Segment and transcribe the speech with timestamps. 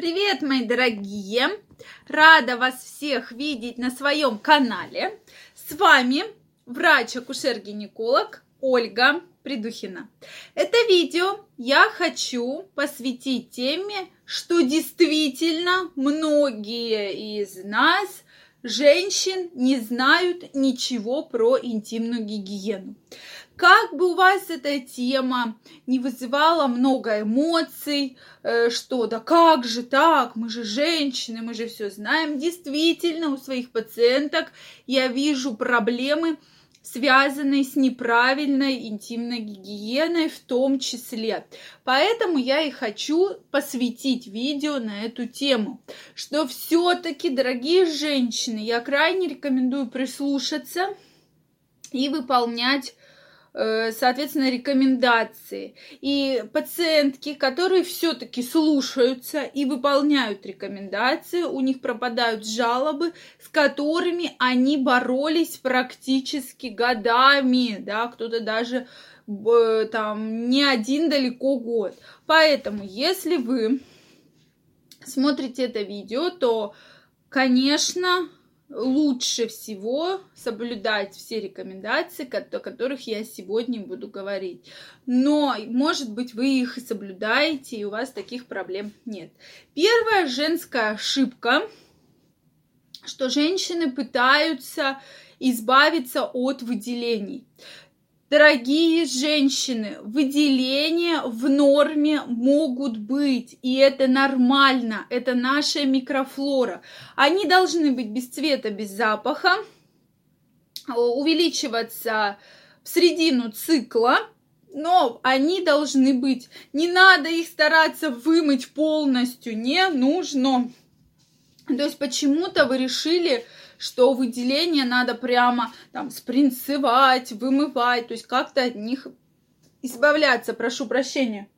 [0.00, 1.60] Привет, мои дорогие!
[2.08, 5.20] Рада вас всех видеть на своем канале.
[5.54, 6.24] С вами
[6.64, 10.08] врач-акушер-гинеколог Ольга Придухина.
[10.54, 18.22] Это видео я хочу посвятить теме, что действительно многие из нас,
[18.62, 22.94] женщин, не знают ничего про интимную гигиену.
[23.60, 25.54] Как бы у вас эта тема
[25.86, 31.66] не вызывала много эмоций, э, что да как же так, мы же женщины, мы же
[31.66, 32.38] все знаем.
[32.38, 34.50] Действительно, у своих пациенток
[34.86, 36.38] я вижу проблемы,
[36.80, 41.46] связанные с неправильной интимной гигиеной в том числе.
[41.84, 45.82] Поэтому я и хочу посвятить видео на эту тему,
[46.14, 50.96] что все-таки, дорогие женщины, я крайне рекомендую прислушаться
[51.92, 52.94] и выполнять
[53.52, 55.74] соответственно, рекомендации.
[56.00, 64.76] И пациентки, которые все-таки слушаются и выполняют рекомендации, у них пропадают жалобы, с которыми они
[64.76, 68.86] боролись практически годами, да, кто-то даже
[69.92, 71.94] там не один далеко год.
[72.26, 73.80] Поэтому, если вы
[75.04, 76.74] смотрите это видео, то,
[77.28, 78.28] конечно,
[78.70, 84.70] лучше всего соблюдать все рекомендации, о которых я сегодня буду говорить.
[85.06, 89.32] Но, может быть, вы их и соблюдаете, и у вас таких проблем нет.
[89.74, 91.68] Первая женская ошибка,
[93.04, 95.00] что женщины пытаются
[95.40, 97.46] избавиться от выделений.
[98.30, 106.80] Дорогие женщины, выделения в норме могут быть, и это нормально, это наша микрофлора.
[107.16, 109.56] Они должны быть без цвета, без запаха,
[110.86, 112.38] увеличиваться
[112.84, 114.20] в середину цикла,
[114.72, 116.50] но они должны быть.
[116.72, 120.70] Не надо их стараться вымыть полностью, не нужно.
[121.66, 123.44] То есть почему-то вы решили,
[123.80, 129.06] что выделение надо прямо там спринцевать, вымывать, то есть как-то от них
[129.80, 131.48] избавляться, прошу прощения.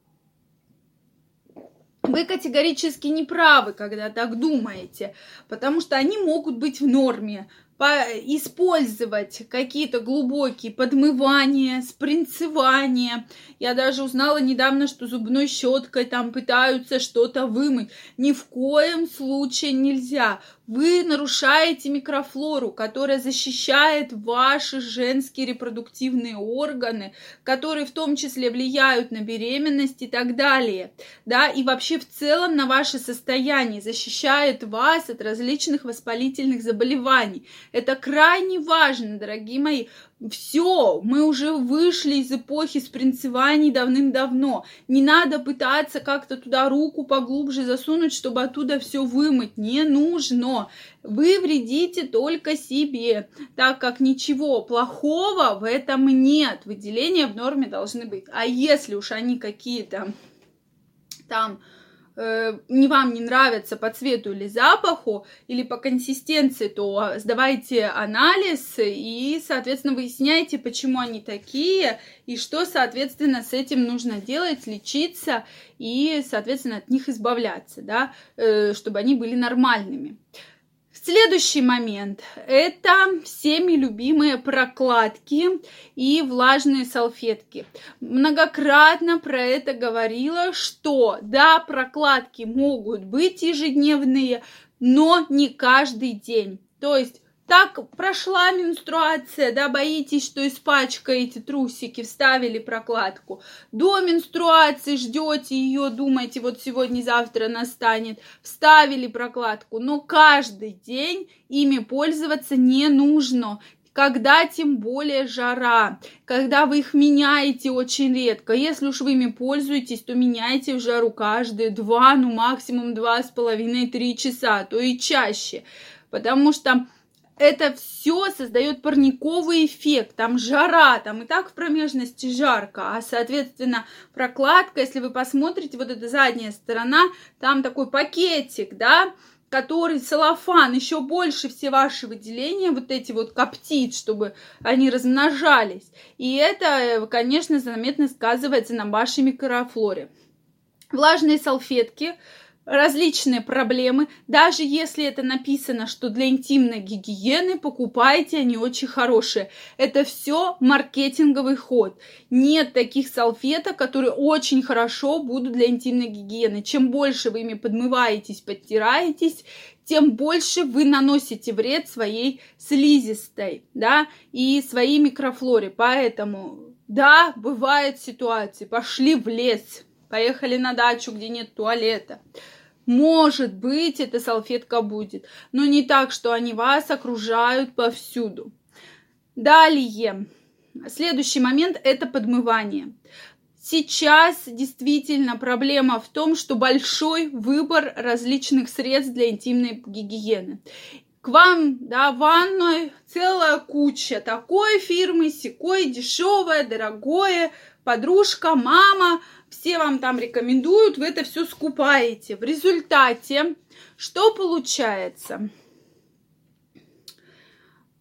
[2.02, 5.14] Вы категорически не правы, когда так думаете,
[5.48, 7.48] потому что они могут быть в норме
[7.80, 13.26] использовать какие-то глубокие подмывания, спринцевания.
[13.58, 17.90] Я даже узнала недавно, что зубной щеткой там пытаются что-то вымыть.
[18.16, 20.40] Ни в коем случае нельзя.
[20.68, 29.22] Вы нарушаете микрофлору, которая защищает ваши женские репродуктивные органы, которые в том числе влияют на
[29.22, 30.92] беременность и так далее.
[31.26, 37.44] Да, и вообще в целом на ваше состояние, защищает вас от различных воспалительных заболеваний.
[37.72, 39.86] Это крайне важно, дорогие мои.
[40.30, 44.64] Все, мы уже вышли из эпохи спринцеваний давным-давно.
[44.86, 49.56] Не надо пытаться как-то туда руку поглубже засунуть, чтобы оттуда все вымыть.
[49.56, 50.51] Не нужно.
[51.02, 56.62] Вы вредите только себе, так как ничего плохого в этом нет.
[56.64, 58.24] Выделения в норме должны быть.
[58.32, 60.12] А если уж они какие-то
[61.28, 61.60] там
[62.16, 68.74] э, не вам не нравится по цвету или запаху, или по консистенции, то сдавайте анализ
[68.78, 75.44] и, соответственно, выясняйте, почему они такие, и что, соответственно, с этим нужно делать, лечиться
[75.78, 80.16] и, соответственно, от них избавляться, да, э, чтобы они были нормальными.
[81.04, 85.60] Следующий момент– это всеми любимые прокладки
[85.96, 87.66] и влажные салфетки.
[87.98, 94.44] Многократно про это говорила, что да, прокладки могут быть ежедневные,
[94.78, 96.60] но не каждый день.
[96.78, 103.42] То есть так прошла менструация, да, боитесь, что испачкаете трусики, вставили прокладку.
[103.72, 109.80] До менструации ждете ее, думаете, вот сегодня-завтра настанет, вставили прокладку.
[109.80, 113.60] Но каждый день ими пользоваться не нужно
[113.92, 118.54] когда тем более жара, когда вы их меняете очень редко.
[118.54, 123.30] Если уж вы ими пользуетесь, то меняйте в жару каждые два, ну максимум два с
[123.30, 125.64] половиной-три часа, то и чаще.
[126.10, 126.86] Потому что
[127.42, 133.84] это все создает парниковый эффект, там жара, там и так в промежности жарко, а, соответственно,
[134.14, 137.02] прокладка, если вы посмотрите, вот эта задняя сторона,
[137.40, 139.12] там такой пакетик, да,
[139.48, 145.92] который целлофан еще больше все ваши выделения вот эти вот коптит, чтобы они размножались.
[146.16, 150.08] И это, конечно, заметно сказывается на вашей микрофлоре.
[150.90, 152.14] Влажные салфетки
[152.64, 154.08] различные проблемы.
[154.28, 159.50] Даже если это написано, что для интимной гигиены покупайте, они очень хорошие.
[159.76, 161.98] Это все маркетинговый ход.
[162.30, 166.62] Нет таких салфеток, которые очень хорошо будут для интимной гигиены.
[166.62, 169.44] Чем больше вы ими подмываетесь, подтираетесь,
[169.84, 175.70] тем больше вы наносите вред своей слизистой, да, и своей микрофлоре.
[175.70, 182.20] Поэтому, да, бывают ситуации, пошли в лес, поехали на дачу, где нет туалета.
[182.84, 188.52] Может быть, эта салфетка будет, но не так, что они вас окружают повсюду.
[189.36, 190.26] Далее,
[190.88, 192.92] следующий момент– это подмывание.
[193.58, 200.60] Сейчас действительно проблема в том, что большой выбор различных средств для интимной гигиены.
[201.22, 207.52] К вам, да, ванной целая куча такой фирмы, секой, дешевое, дорогое,
[207.84, 212.36] подружка, мама, все вам там рекомендуют, вы это все скупаете.
[212.36, 213.56] В результате
[213.96, 215.48] что получается?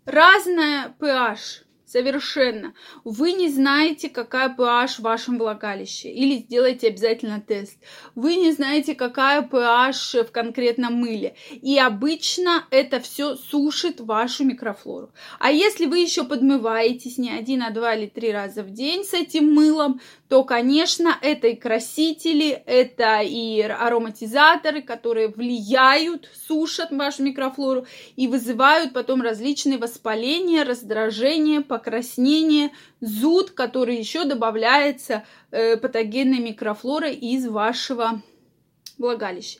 [0.05, 2.73] Разная pH Совершенно.
[3.03, 6.09] Вы не знаете, какая pH в вашем влагалище.
[6.09, 7.77] Или сделайте обязательно тест.
[8.15, 11.35] Вы не знаете, какая pH в конкретном мыле.
[11.51, 15.11] И обычно это все сушит вашу микрофлору.
[15.37, 19.13] А если вы еще подмываетесь не один, а два или три раза в день с
[19.13, 19.99] этим мылом,
[20.29, 27.85] то, конечно, это и красители, это и ароматизаторы, которые влияют, сушат вашу микрофлору
[28.15, 32.69] и вызывают потом различные воспаления, раздражения, покраснение,
[33.01, 38.21] зуд, который еще добавляется э, патогенной микрофлорой из вашего
[38.99, 39.59] влагалища.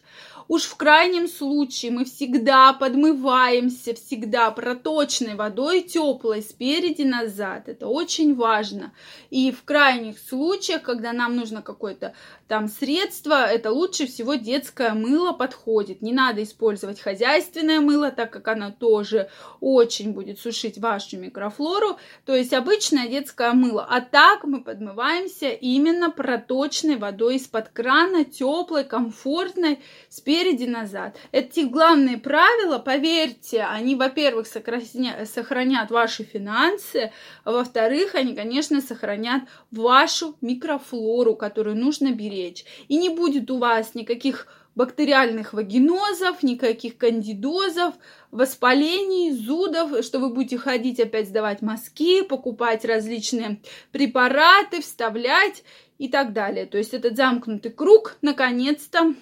[0.52, 7.70] Уж в крайнем случае мы всегда подмываемся, всегда проточной водой теплой спереди назад.
[7.70, 8.92] Это очень важно.
[9.30, 12.16] И в крайних случаях, когда нам нужно какое-то
[12.50, 16.02] там средство, это лучше всего детское мыло подходит.
[16.02, 19.30] Не надо использовать хозяйственное мыло, так как оно тоже
[19.62, 21.98] очень будет сушить вашу микрофлору.
[22.26, 23.88] То есть обычное детское мыло.
[23.90, 31.18] А так мы подмываемся именно проточной водой из-под крана, теплой, комфортной, спереди назад.
[31.32, 37.12] Эти главные правила, поверьте, они, во-первых, сохранят ваши финансы,
[37.44, 42.66] а во-вторых, они, конечно, сохранят вашу микрофлору, которую нужно беречь.
[42.88, 47.94] И не будет у вас никаких бактериальных вагинозов, никаких кандидозов,
[48.32, 53.62] воспалений, зудов, что вы будете ходить опять сдавать мазки, покупать различные
[53.92, 55.64] препараты, вставлять
[55.98, 56.66] и так далее.
[56.66, 59.14] То есть этот замкнутый круг наконец-то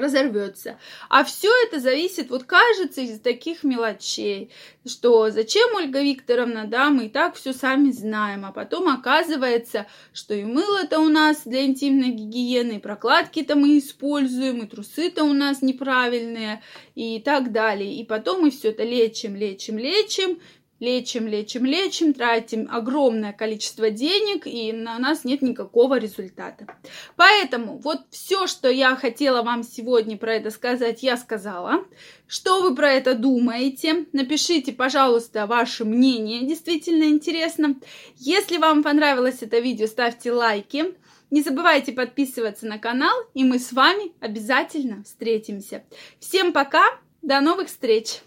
[0.00, 0.78] разорвется.
[1.08, 4.50] А все это зависит, вот кажется, из таких мелочей,
[4.86, 10.34] что зачем, Ольга Викторовна, да, мы и так все сами знаем, а потом оказывается, что
[10.34, 15.62] и мыло-то у нас для интимной гигиены, и прокладки-то мы используем, и трусы-то у нас
[15.62, 16.62] неправильные,
[16.94, 17.94] и так далее.
[17.94, 20.38] И потом мы все это лечим, лечим, лечим,
[20.78, 26.66] лечим, лечим, лечим, тратим огромное количество денег, и на нас нет никакого результата.
[27.16, 31.84] Поэтому вот все, что я хотела вам сегодня про это сказать, я сказала.
[32.26, 34.06] Что вы про это думаете?
[34.12, 37.76] Напишите, пожалуйста, ваше мнение, действительно интересно.
[38.16, 40.94] Если вам понравилось это видео, ставьте лайки.
[41.30, 45.82] Не забывайте подписываться на канал, и мы с вами обязательно встретимся.
[46.20, 46.84] Всем пока,
[47.22, 48.20] до новых встреч!